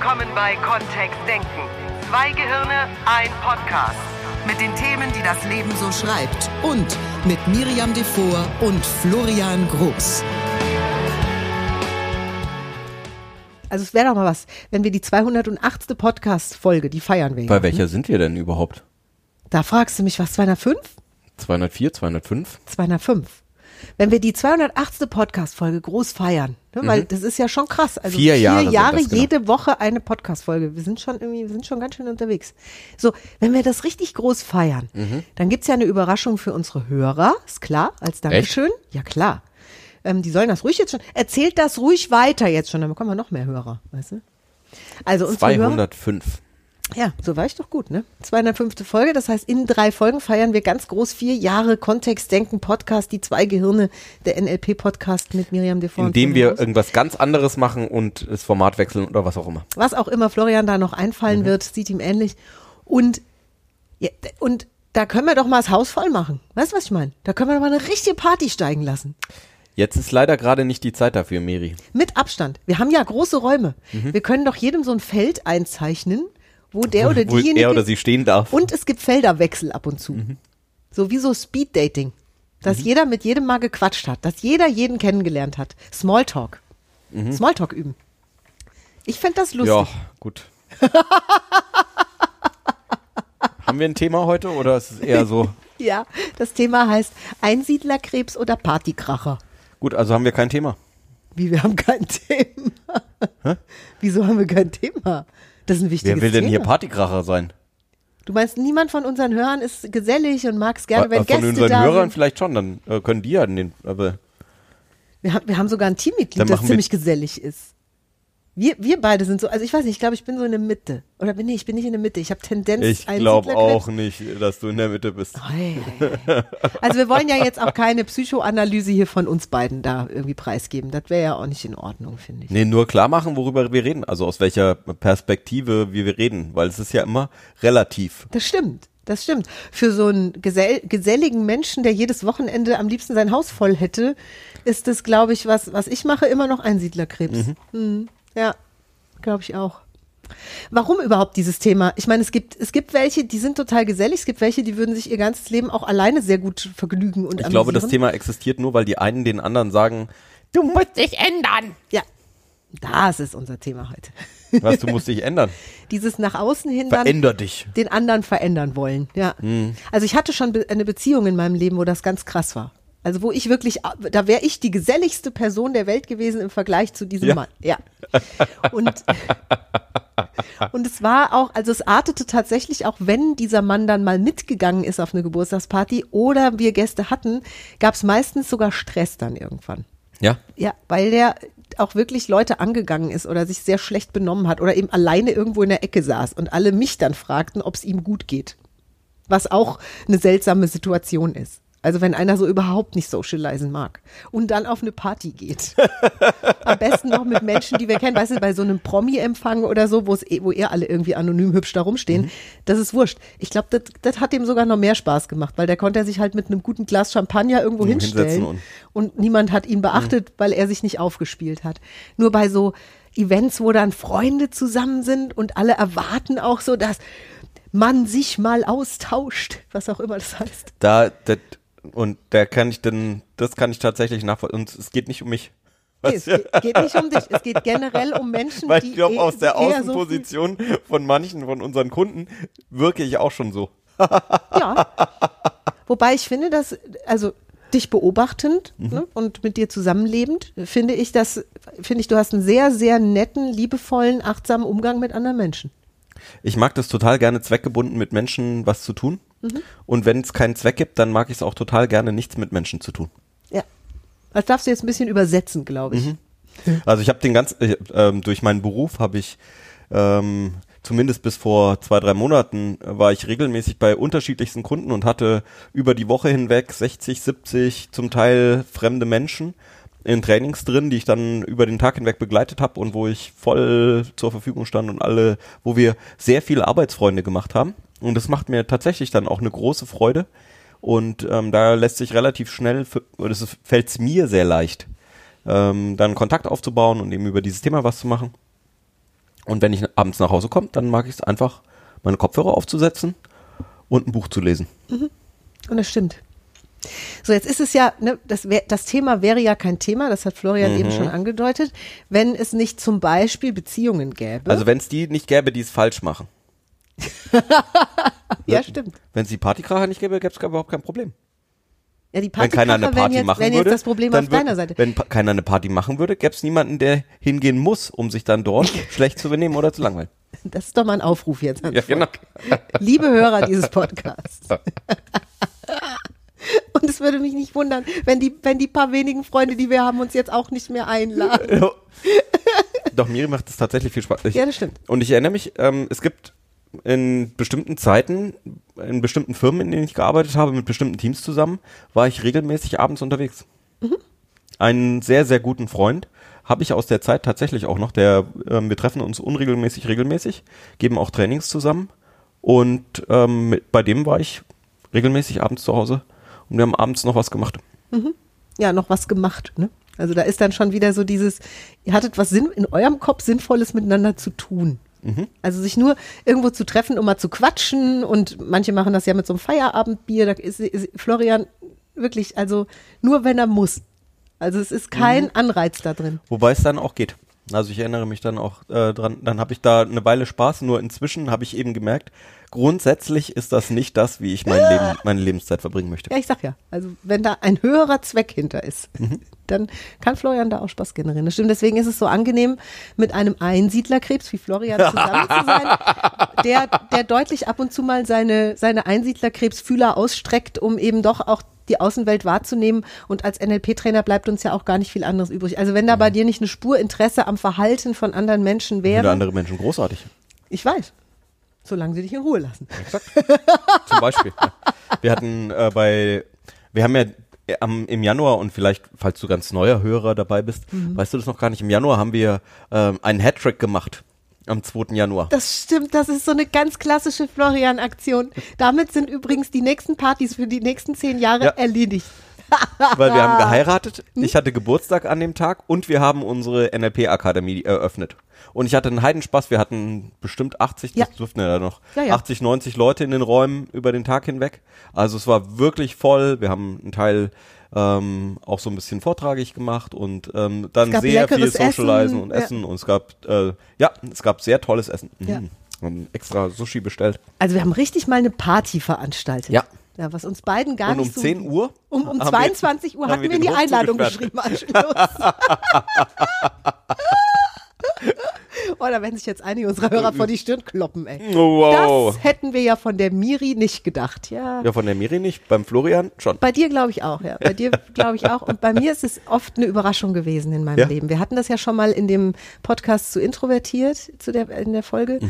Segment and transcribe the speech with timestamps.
[0.00, 1.46] willkommen bei Kontext Denken.
[2.08, 3.98] Zwei Gehirne, ein Podcast.
[4.46, 6.48] Mit den Themen, die das Leben so schreibt.
[6.62, 6.96] Und
[7.26, 10.24] mit Miriam Devor und Florian Groß.
[13.68, 15.98] Also es wäre doch mal was, wenn wir die 208.
[15.98, 17.44] Podcast-Folge, die feiern wir.
[17.44, 17.88] Bei ja, welcher ne?
[17.88, 18.84] sind wir denn überhaupt?
[19.50, 20.78] Da fragst du mich, was, 205?
[21.36, 22.58] 204, 205?
[22.64, 23.42] 205.
[23.98, 25.10] Wenn wir die 208.
[25.10, 27.98] Podcast-Folge groß feiern, ne, weil das ist ja schon krass.
[27.98, 28.22] Also Mhm.
[28.22, 29.20] Vier Jahre Jahre das, genau.
[29.22, 30.76] jede Woche eine Podcast-Folge.
[30.76, 32.54] Wir sind schon irgendwie, wir sind schon ganz schön unterwegs.
[32.96, 35.24] So, wenn wir das richtig groß feiern, Mhm.
[35.34, 38.70] dann gibt's ja eine Überraschung für unsere Hörer, ist klar, als Dankeschön.
[38.92, 39.42] Ja, klar.
[40.04, 43.10] Ähm, die sollen das ruhig jetzt schon, erzählt das ruhig weiter jetzt schon, dann bekommen
[43.10, 44.20] wir noch mehr Hörer, weißt du?
[45.04, 46.24] Also unsere Hörer, 205.
[46.94, 48.04] ja, so war ich doch gut, ne?
[48.22, 48.86] 205.
[48.86, 53.20] Folge, das heißt, in drei Folgen feiern wir ganz groß vier Jahre Kontextdenken Podcast, die
[53.20, 53.90] zwei Gehirne,
[54.24, 56.06] der NLP Podcast mit Miriam Devon.
[56.06, 59.64] Indem wir irgendwas ganz anderes machen und das Format wechseln oder was auch immer.
[59.76, 62.36] was auch immer Florian da noch einfallen wird, sieht ihm ähnlich.
[62.84, 63.20] Und,
[63.98, 66.40] ja, und da können wir doch mal das Haus voll machen.
[66.54, 67.12] Weißt du, was ich meine?
[67.24, 69.14] Da können wir doch mal eine richtige Party steigen lassen.
[69.76, 71.76] Jetzt ist leider gerade nicht die Zeit dafür, Miri.
[71.92, 72.58] Mit Abstand.
[72.66, 73.74] Wir haben ja große Räume.
[73.92, 76.26] Wir können doch jedem so ein Feld einzeichnen,
[76.72, 77.60] wo der oder Wo diejenige.
[77.64, 78.52] er oder sie stehen darf.
[78.52, 80.16] Und es gibt Felderwechsel ab und zu.
[80.90, 82.12] So wie so Speed Dating.
[82.62, 85.74] Dass jeder mit jedem mal gequatscht hat, dass jeder jeden kennengelernt hat.
[85.92, 86.60] Smalltalk.
[87.32, 87.94] Smalltalk üben.
[89.06, 89.74] Ich fände das lustig.
[89.74, 89.88] ja,
[90.20, 90.44] gut.
[93.66, 95.48] Haben wir ein Thema heute oder ist es eher so?
[95.78, 96.04] Ja,
[96.36, 99.38] das Thema heißt Einsiedlerkrebs oder Partykracher.
[99.80, 100.76] Gut, also haben wir kein Thema.
[101.34, 103.56] Wie, wir haben kein Thema.
[103.98, 105.24] Wieso haben wir kein Thema?
[105.70, 106.50] Das ist ein wichtiges Wer will denn Thema.
[106.50, 107.52] hier Partykracher sein?
[108.24, 111.48] Du meinst, niemand von unseren Hörern ist gesellig und mag es gerne, wenn Von Gäste
[111.48, 112.12] unseren da Hörern sind.
[112.12, 114.18] vielleicht schon, dann äh, können die ja den, aber
[115.22, 117.76] Wir haben, wir haben sogar ein Teammitglied, das ziemlich gesellig ist.
[118.56, 120.50] Wir, wir beide sind so, also ich weiß nicht, ich glaube, ich bin so in
[120.50, 121.04] der Mitte.
[121.18, 122.18] Oder bin ich, ich bin nicht in der Mitte.
[122.18, 122.84] Ich habe Tendenz.
[122.84, 125.36] ich glaube auch nicht, dass du in der Mitte bist.
[125.36, 126.42] Ei, ei, ei.
[126.80, 130.90] Also wir wollen ja jetzt auch keine Psychoanalyse hier von uns beiden da irgendwie preisgeben.
[130.90, 132.50] Das wäre ja auch nicht in Ordnung, finde ich.
[132.50, 136.68] Nee, nur klar machen, worüber wir reden, also aus welcher Perspektive wie wir reden, weil
[136.68, 137.30] es ist ja immer
[137.62, 138.26] relativ.
[138.32, 138.88] Das stimmt.
[139.04, 139.46] Das stimmt.
[139.72, 144.14] Für so einen gesell geselligen Menschen, der jedes Wochenende am liebsten sein Haus voll hätte,
[144.64, 147.46] ist das, glaube ich, was, was ich mache, immer noch Einsiedlerkrebs.
[147.72, 148.54] Hm, ja,
[149.22, 149.80] glaube ich auch.
[150.70, 151.92] Warum überhaupt dieses Thema?
[151.96, 154.76] Ich meine, es gibt, es gibt welche, die sind total gesellig, es gibt welche, die
[154.76, 157.88] würden sich ihr ganzes Leben auch alleine sehr gut vergnügen und Ich glaube, das.
[157.88, 160.08] Thema existiert nur, weil die einen den anderen sagen,
[160.52, 161.74] du musst dich ändern.
[161.90, 162.02] Ja,
[162.80, 164.10] das ist unser Thema heute.
[164.62, 165.50] Was, du musst dich ändern.
[165.90, 167.66] Dieses nach außen hin dann Veränder dich.
[167.76, 169.08] den anderen verändern wollen.
[169.14, 169.34] Ja.
[169.92, 172.72] Also ich hatte schon eine Beziehung in meinem Leben, wo das ganz krass war.
[173.02, 173.80] Also wo ich wirklich,
[174.10, 177.34] da wäre ich die geselligste Person der Welt gewesen im Vergleich zu diesem Ja.
[177.34, 177.48] Mann.
[177.60, 177.78] Ja.
[178.72, 179.04] Und,
[180.72, 184.84] und es war auch, also es artete tatsächlich auch, wenn dieser Mann dann mal mitgegangen
[184.84, 187.40] ist auf eine Geburtstagsparty oder wir Gäste hatten,
[187.78, 189.86] gab es meistens sogar Stress dann irgendwann.
[190.20, 190.36] Ja?
[190.56, 191.36] Ja, weil der
[191.78, 195.62] auch wirklich Leute angegangen ist oder sich sehr schlecht benommen hat oder eben alleine irgendwo
[195.62, 198.56] in der Ecke saß und alle mich dann fragten, ob es ihm gut geht.
[199.28, 201.62] Was auch eine seltsame Situation ist.
[201.82, 205.74] Also wenn einer so überhaupt nicht socialisen mag und dann auf eine Party geht.
[206.64, 209.88] Am besten noch mit Menschen, die wir kennen, weißt du, bei so einem Promi-Empfang oder
[209.88, 212.30] so, wo es eh- wo eher alle irgendwie anonym hübsch da rumstehen,
[212.66, 213.18] das ist wurscht.
[213.38, 216.04] Ich glaube, das, das hat ihm sogar noch mehr Spaß gemacht, weil der konnte er
[216.04, 218.60] sich halt mit einem guten Glas Champagner irgendwo Mhm, hinstellen und-
[218.92, 221.80] und niemand hat ihn beachtet, weil er sich nicht aufgespielt hat.
[222.18, 222.74] Nur bei so
[223.16, 226.98] Events, wo dann Freunde zusammen sind und alle erwarten auch so, dass
[227.72, 230.74] man sich mal austauscht, was auch immer das heißt.
[230.80, 231.38] Da, das,
[231.92, 234.60] und da kann ich dann, das kann ich tatsächlich nachvollziehen.
[234.60, 235.50] Und es geht nicht um mich.
[236.02, 238.94] Nee, es geht, geht nicht um dich, es geht generell um Menschen, Weil die ich
[238.94, 240.56] glaube, eh- aus der eher so Außenposition
[240.88, 242.26] von manchen von unseren Kunden
[242.70, 243.68] wirke ich auch schon so.
[243.98, 244.86] Ja.
[245.86, 247.32] Wobei ich finde, dass, also
[247.74, 248.88] dich beobachtend Mhm.
[248.88, 251.44] ne, und mit dir zusammenlebend, finde ich, dass,
[251.82, 255.70] finde ich, du hast einen sehr, sehr netten, liebevollen, achtsamen Umgang mit anderen Menschen.
[256.42, 259.20] Ich mag das total gerne, zweckgebunden mit Menschen was zu tun.
[259.42, 259.62] Mhm.
[259.86, 262.52] Und wenn es keinen Zweck gibt, dann mag ich es auch total gerne, nichts mit
[262.52, 263.10] Menschen zu tun.
[263.50, 263.64] Ja.
[264.32, 266.14] Das darfst du jetzt ein bisschen übersetzen, glaube ich.
[266.84, 269.38] Also ich habe den ganz, äh, durch meinen Beruf habe ich
[269.90, 275.04] ähm, zumindest bis vor zwei, drei Monaten äh, war ich regelmäßig bei unterschiedlichsten Kunden und
[275.04, 275.42] hatte
[275.72, 279.54] über die Woche hinweg 60, 70 zum Teil fremde Menschen
[280.04, 283.32] in Trainings drin, die ich dann über den Tag hinweg begleitet habe und wo ich
[283.36, 287.74] voll zur Verfügung stand und alle, wo wir sehr viele Arbeitsfreunde gemacht haben.
[288.00, 290.26] Und das macht mir tatsächlich dann auch eine große Freude.
[290.80, 292.86] Und ähm, da lässt sich relativ schnell,
[293.18, 294.86] oder es fällt mir sehr leicht,
[295.46, 298.32] ähm, dann Kontakt aufzubauen und eben über dieses Thema was zu machen.
[299.44, 301.62] Und wenn ich abends nach Hause komme, dann mag ich es einfach,
[302.02, 303.14] meine Kopfhörer aufzusetzen
[303.88, 304.66] und ein Buch zu lesen.
[304.88, 306.16] Und das stimmt.
[307.22, 310.24] So, jetzt ist es ja, ne, das, wär, das Thema wäre ja kein Thema, das
[310.24, 311.72] hat Florian eben schon angedeutet,
[312.08, 314.50] wenn es nicht zum Beispiel Beziehungen gäbe.
[314.50, 316.26] Also wenn es die nicht gäbe, die es falsch machen.
[318.46, 318.94] ja, stimmt.
[319.12, 321.12] Wenn es die Partykracher nicht gäbe, gäbe es überhaupt kein Problem.
[322.12, 324.74] Ja, die Wenn keiner eine Party jetzt, machen würde, das Problem dann auf deiner Seite.
[324.76, 328.42] Wenn keiner eine Party machen würde, gäbe es niemanden, der hingehen muss, um sich dann
[328.42, 330.08] dort schlecht zu benehmen oder zu langweilen.
[330.42, 331.62] Das ist doch mal ein Aufruf jetzt.
[331.64, 332.06] Ja, genau.
[332.80, 334.48] Liebe Hörer dieses Podcasts.
[336.72, 339.82] Und es würde mich nicht wundern, wenn die, wenn die paar wenigen Freunde, die wir
[339.82, 341.70] haben, uns jetzt auch nicht mehr einladen.
[342.96, 344.24] Doch, Miri macht es tatsächlich viel Spaß.
[344.24, 344.80] Ich, Ja, das stimmt.
[344.88, 346.32] Und ich erinnere mich, ähm, es gibt
[346.84, 348.34] in bestimmten Zeiten,
[348.76, 351.58] in bestimmten Firmen, in denen ich gearbeitet habe, mit bestimmten Teams zusammen,
[351.94, 353.44] war ich regelmäßig abends unterwegs.
[353.80, 353.96] Mhm.
[354.58, 356.08] Einen sehr, sehr guten Freund
[356.44, 357.92] habe ich aus der Zeit tatsächlich auch noch.
[357.92, 360.42] Der, ähm, wir treffen uns unregelmäßig, regelmäßig,
[360.78, 361.88] geben auch Trainings zusammen.
[362.40, 364.42] Und ähm, mit, bei dem war ich
[364.94, 366.02] regelmäßig abends zu Hause
[366.48, 367.58] und wir haben abends noch was gemacht.
[368.58, 369.52] Ja, noch was gemacht.
[369.56, 369.70] Ne?
[369.96, 371.40] Also da ist dann schon wieder so dieses,
[371.84, 374.78] ihr hattet was Sinn, in eurem Kopf Sinnvolles miteinander zu tun.
[375.42, 379.14] Also sich nur irgendwo zu treffen, um mal zu quatschen und manche machen das ja
[379.14, 380.26] mit so einem Feierabendbier.
[380.26, 381.46] Da ist, ist Florian
[381.94, 382.66] wirklich, also
[383.00, 383.82] nur wenn er muss.
[384.38, 386.20] Also es ist kein Anreiz da drin.
[386.28, 387.16] Wobei es dann auch geht.
[387.52, 390.62] Also ich erinnere mich dann auch äh, dran, dann habe ich da eine Weile Spaß,
[390.62, 392.12] nur inzwischen habe ich eben gemerkt,
[392.50, 396.10] grundsätzlich ist das nicht das, wie ich mein Leben, meine Lebenszeit verbringen möchte.
[396.10, 396.54] Ja, ich sag ja.
[396.70, 398.88] Also wenn da ein höherer Zweck hinter ist,
[399.46, 399.68] dann
[400.00, 401.24] kann Florian da auch Spaß generieren.
[401.24, 401.50] Das stimmt.
[401.50, 402.56] Deswegen ist es so angenehm,
[402.96, 405.78] mit einem Einsiedlerkrebs wie Florian zusammen zu sein,
[406.44, 411.42] der, der deutlich ab und zu mal seine, seine Einsiedlerkrebsfühler ausstreckt, um eben doch auch
[411.70, 412.84] die Außenwelt wahrzunehmen.
[413.08, 415.58] Und als NLP-Trainer bleibt uns ja auch gar nicht viel anderes übrig.
[415.58, 418.84] Also wenn da bei dir nicht eine Spur Interesse am Verhalten von anderen Menschen Für
[418.84, 420.04] wäre, andere Menschen großartig.
[420.50, 420.92] ich weiß,
[421.62, 422.66] solange sie dich in Ruhe lassen.
[423.86, 424.32] Zum Beispiel.
[424.40, 424.52] ja.
[425.00, 426.24] Wir hatten äh, bei,
[426.72, 427.04] wir haben ja
[427.46, 431.18] äh, am, im Januar und vielleicht, falls du ganz neuer Hörer dabei bist, weißt du
[431.18, 432.40] das noch gar nicht, im Januar haben wir
[432.70, 434.02] ähm, einen Hattrick gemacht.
[434.46, 434.94] Am 2.
[434.94, 435.28] Januar.
[435.28, 438.30] Das stimmt, das ist so eine ganz klassische Florian-Aktion.
[438.58, 441.50] Damit sind übrigens die nächsten Partys für die nächsten zehn Jahre Ja.
[441.50, 442.06] erledigt.
[442.96, 447.62] Weil wir haben geheiratet, ich hatte Geburtstag an dem Tag und wir haben unsere NLP-Akademie
[447.62, 448.16] eröffnet.
[448.52, 451.04] Und ich hatte einen Heidenspaß, wir hatten bestimmt 80, Ja.
[451.06, 452.14] das durften wir da noch, Ja, ja.
[452.14, 454.62] 80, 90 Leute in den Räumen über den Tag hinweg.
[454.92, 457.30] Also es war wirklich voll, wir haben einen Teil
[457.74, 462.30] ähm, auch so ein bisschen vortragig gemacht und ähm, dann sehr viel Socializen Essen, und
[462.30, 462.36] ja.
[462.36, 465.10] Essen und es gab, äh, ja, es gab sehr tolles Essen.
[465.18, 465.28] Mhm.
[465.28, 465.40] Ja.
[465.82, 467.20] Haben extra Sushi bestellt.
[467.38, 469.50] Also wir haben richtig mal eine Party veranstaltet.
[469.50, 469.64] Ja.
[469.96, 472.26] Ja, was uns beiden gar Und um nicht so 10 Uhr Um, um haben wir-
[472.30, 474.38] 22 Uhr hatten wir wir die Einladung geschrieben.
[478.80, 481.20] Oh, da werden sich jetzt einige unserer Hörer vor die Stirn kloppen, ey.
[481.36, 482.14] Oh, wow.
[482.14, 484.30] Das hätten wir ja von der Miri nicht gedacht.
[484.30, 484.62] Ja.
[484.62, 486.38] Ja, von der Miri nicht, beim Florian schon.
[486.38, 487.36] Bei dir glaube ich auch, ja.
[487.40, 488.42] Bei dir glaube ich auch.
[488.42, 490.86] Und bei mir ist es oft eine Überraschung gewesen in meinem Ja?
[490.86, 491.08] Leben.
[491.10, 492.32] Wir hatten das ja schon mal in dem
[492.62, 495.20] Podcast zu Introvertiert, zu der, in der Folge,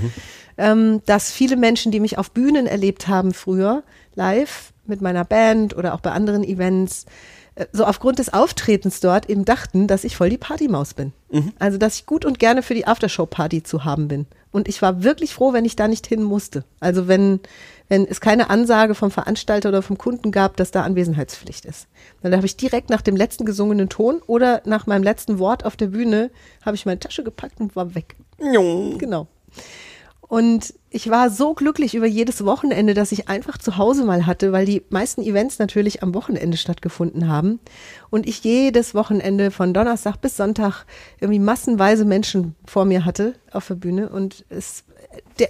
[0.56, 3.82] ähm, dass viele Menschen, die mich auf Bühnen erlebt haben früher,
[4.14, 7.06] live mit meiner Band oder auch bei anderen Events,
[7.72, 11.12] so aufgrund des Auftretens dort eben dachten, dass ich voll die Partymaus bin.
[11.58, 14.26] Also, dass ich gut und gerne für die Aftershow-Party zu haben bin.
[14.52, 16.64] Und ich war wirklich froh, wenn ich da nicht hin musste.
[16.81, 17.40] Also, wenn,
[17.88, 21.86] wenn es keine Ansage vom Veranstalter oder vom Kunden gab, dass da Anwesenheitspflicht ist.
[22.22, 25.76] Dann habe ich direkt nach dem letzten gesungenen Ton oder nach meinem letzten Wort auf
[25.76, 26.31] der Bühne,
[26.64, 28.17] habe ich meine Tasche gepackt und war weg.
[28.98, 29.29] Genau.
[30.31, 34.53] Und ich war so glücklich über jedes Wochenende, dass ich einfach zu Hause mal hatte,
[34.53, 37.58] weil die meisten Events natürlich am Wochenende stattgefunden haben.
[38.10, 40.84] Und ich jedes Wochenende von Donnerstag bis Sonntag
[41.19, 44.08] irgendwie massenweise Menschen vor mir hatte auf der Bühne.
[44.08, 44.84] Und es,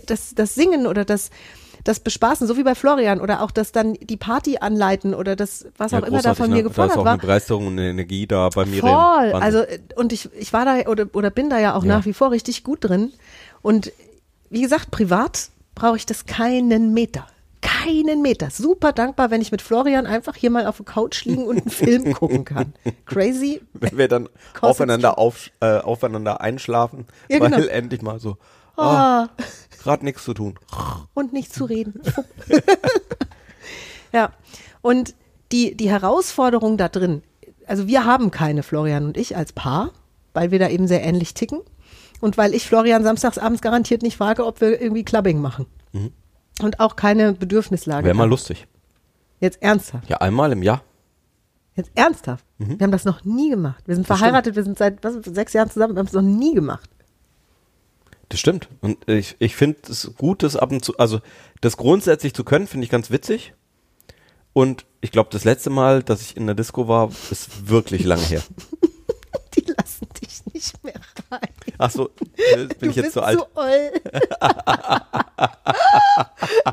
[0.07, 1.29] das, das Singen oder das,
[1.85, 5.67] das Bespaßen, so wie bei Florian, oder auch das dann die Party anleiten oder das,
[5.77, 7.13] was auch immer da von mir Da ist gefordert auch war.
[7.13, 8.81] eine Begeisterung und eine Energie da bei mir.
[8.81, 8.91] Voll.
[8.93, 9.63] Also,
[9.97, 11.99] und ich, ich war da oder, oder bin da ja auch Ja.
[11.99, 13.13] nach wie vor richtig gut drin.
[13.61, 13.93] Und
[14.51, 17.27] wie gesagt, privat brauche ich das keinen Meter.
[17.63, 18.51] Keinen Meter.
[18.51, 21.71] Super dankbar, wenn ich mit Florian einfach hier mal auf der Couch liegen und einen
[21.71, 22.73] Film gucken kann.
[23.07, 23.61] Crazy.
[23.75, 24.29] wenn wir dann
[24.61, 27.67] aufeinander, auf, äh, aufeinander einschlafen, Ja, weil genau.
[27.67, 28.37] endlich mal so,
[28.77, 29.29] Ah,
[29.83, 30.59] gerade nichts zu tun.
[31.15, 32.01] und nicht zu reden.
[34.13, 34.33] ja.
[34.83, 35.15] Und
[35.53, 37.23] die, die Herausforderung da drin,
[37.67, 39.91] also wir haben keine, Florian und ich als Paar,
[40.33, 41.61] weil wir da eben sehr ähnlich ticken.
[42.21, 45.67] Und weil ich Florian samstags abends garantiert nicht frage, ob wir irgendwie Clubbing machen.
[46.63, 48.05] Und auch keine Bedürfnislage.
[48.05, 48.31] Wäre mal haben.
[48.31, 48.67] lustig.
[49.41, 50.09] Jetzt ernsthaft.
[50.09, 50.83] Ja, einmal im Jahr.
[51.75, 52.45] Jetzt ernsthaft.
[52.59, 53.83] Wir haben das noch nie gemacht.
[53.87, 56.55] Wir sind verheiratet, wir sind seit was, sechs Jahren zusammen, wir haben es noch nie
[56.55, 56.91] gemacht.
[58.29, 58.69] Das stimmt.
[58.81, 61.21] Und ich, ich finde es gut, das ab und zu, also
[61.63, 63.55] das grundsätzlich zu können, finde ich ganz witzig.
[64.53, 68.23] Und ich glaube, das letzte Mal, dass ich in der Disco war, ist wirklich lange
[68.23, 68.43] her.
[69.55, 71.01] Die lassen dich nicht mehr.
[71.81, 73.39] Ach so, äh, bin du ich jetzt zu alt?
[73.39, 73.91] zu oll.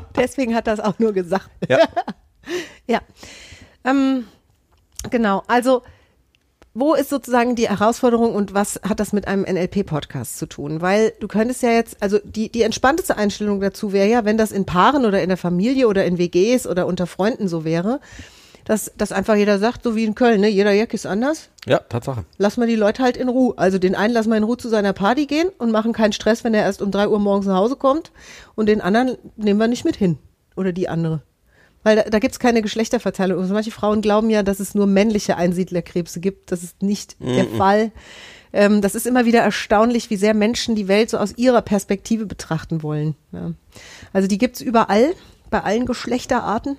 [0.16, 1.50] Deswegen hat das auch nur gesagt.
[1.68, 1.78] Ja.
[2.86, 3.02] Ja.
[3.84, 4.26] Ähm,
[5.10, 5.82] genau, also
[6.72, 10.80] wo ist sozusagen die Herausforderung und was hat das mit einem NLP-Podcast zu tun?
[10.80, 14.50] Weil du könntest ja jetzt, also die, die entspannteste Einstellung dazu wäre ja, wenn das
[14.50, 18.00] in Paaren oder in der Familie oder in WGs oder unter Freunden so wäre,
[18.68, 21.48] dass, dass einfach jeder sagt, so wie in Köln, ne, jeder Jack ist anders.
[21.64, 22.26] Ja, Tatsache.
[22.36, 23.54] Lass mal die Leute halt in Ruhe.
[23.56, 26.44] Also den einen lassen wir in Ruhe zu seiner Party gehen und machen keinen Stress,
[26.44, 28.12] wenn er erst um drei Uhr morgens nach Hause kommt.
[28.54, 30.18] Und den anderen nehmen wir nicht mit hin.
[30.54, 31.22] Oder die andere.
[31.82, 33.40] Weil da, da gibt's keine Geschlechterverteilung.
[33.40, 36.52] Also manche Frauen glauben ja, dass es nur männliche Einsiedlerkrebse gibt.
[36.52, 37.90] Das ist nicht der Fall.
[38.52, 42.26] Ähm, das ist immer wieder erstaunlich, wie sehr Menschen die Welt so aus ihrer Perspektive
[42.26, 43.14] betrachten wollen.
[43.32, 43.52] Ja.
[44.12, 45.14] Also die gibt's überall,
[45.48, 46.76] bei allen Geschlechterarten.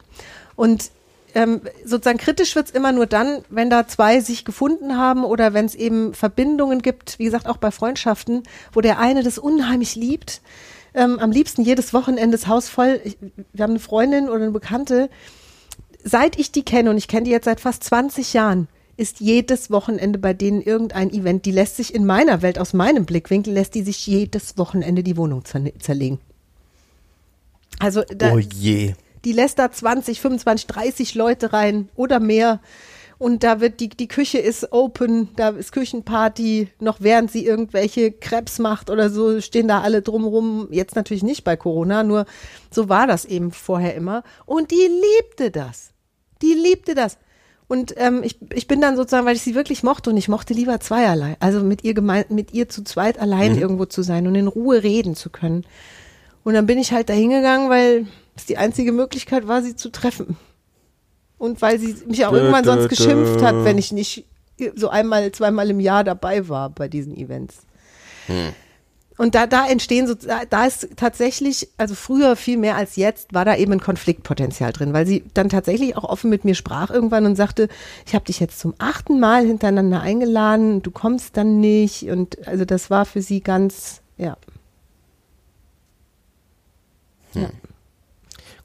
[0.56, 0.92] Und
[1.36, 5.66] ähm, sozusagen kritisch wird's immer nur dann, wenn da zwei sich gefunden haben oder wenn
[5.66, 8.44] es eben Verbindungen gibt, wie gesagt, auch bei Freundschaften,
[8.74, 10.42] wo der eine das unheimlich liebt.
[10.94, 13.00] Ähm, am liebsten jedes Wochenende das Haus voll.
[13.04, 13.18] Ich,
[13.54, 15.10] wir haben eine Freundin oder eine Bekannte,
[16.04, 18.68] seit ich die kenne, und ich kenne die jetzt seit fast 20 Jahren,
[18.98, 21.46] ist jedes Wochenende bei denen irgendein Event.
[21.46, 25.16] Die lässt sich in meiner Welt, aus meinem Blickwinkel, lässt die sich jedes Wochenende die
[25.16, 26.20] Wohnung zerlegen.
[27.80, 28.94] Also da, Oh je.
[29.26, 32.60] Die lässt da 20, 25, 30 Leute rein oder mehr.
[33.20, 38.14] Und da wird die, die Küche ist open, da ist Küchenparty, noch während sie irgendwelche
[38.14, 40.70] Krebs macht oder so, stehen da alle drumrum.
[40.72, 42.26] Jetzt natürlich nicht bei Corona, nur
[42.72, 44.24] so war das eben vorher immer.
[44.46, 45.90] Und die liebte das.
[46.42, 47.18] Die liebte das.
[47.68, 50.54] Und ähm, ich, ich bin dann sozusagen, weil ich sie wirklich mochte und ich mochte
[50.54, 51.36] lieber zweierlei.
[51.42, 54.82] Also mit ihr gemein, mit ihr zu zweit allein irgendwo zu sein und in Ruhe
[54.82, 55.66] reden zu können.
[56.44, 58.08] Und dann bin ich halt da hingegangen, weil
[58.40, 60.38] es die einzige Möglichkeit war, sie zu treffen.
[61.38, 64.26] Und weil sie mich auch irgendwann sonst geschimpft hat, wenn ich nicht
[64.76, 67.62] so einmal, zweimal im Jahr dabei war bei diesen Events.
[69.18, 73.34] Und da, da entstehen so, da, da ist tatsächlich, also früher viel mehr als jetzt,
[73.34, 76.90] war da eben ein Konfliktpotenzial drin, weil sie dann tatsächlich auch offen mit mir sprach
[76.90, 77.68] irgendwann und sagte,
[78.06, 82.04] ich habe dich jetzt zum achten Mal hintereinander eingeladen, du kommst dann nicht.
[82.04, 84.38] Und also das war für sie ganz, ja.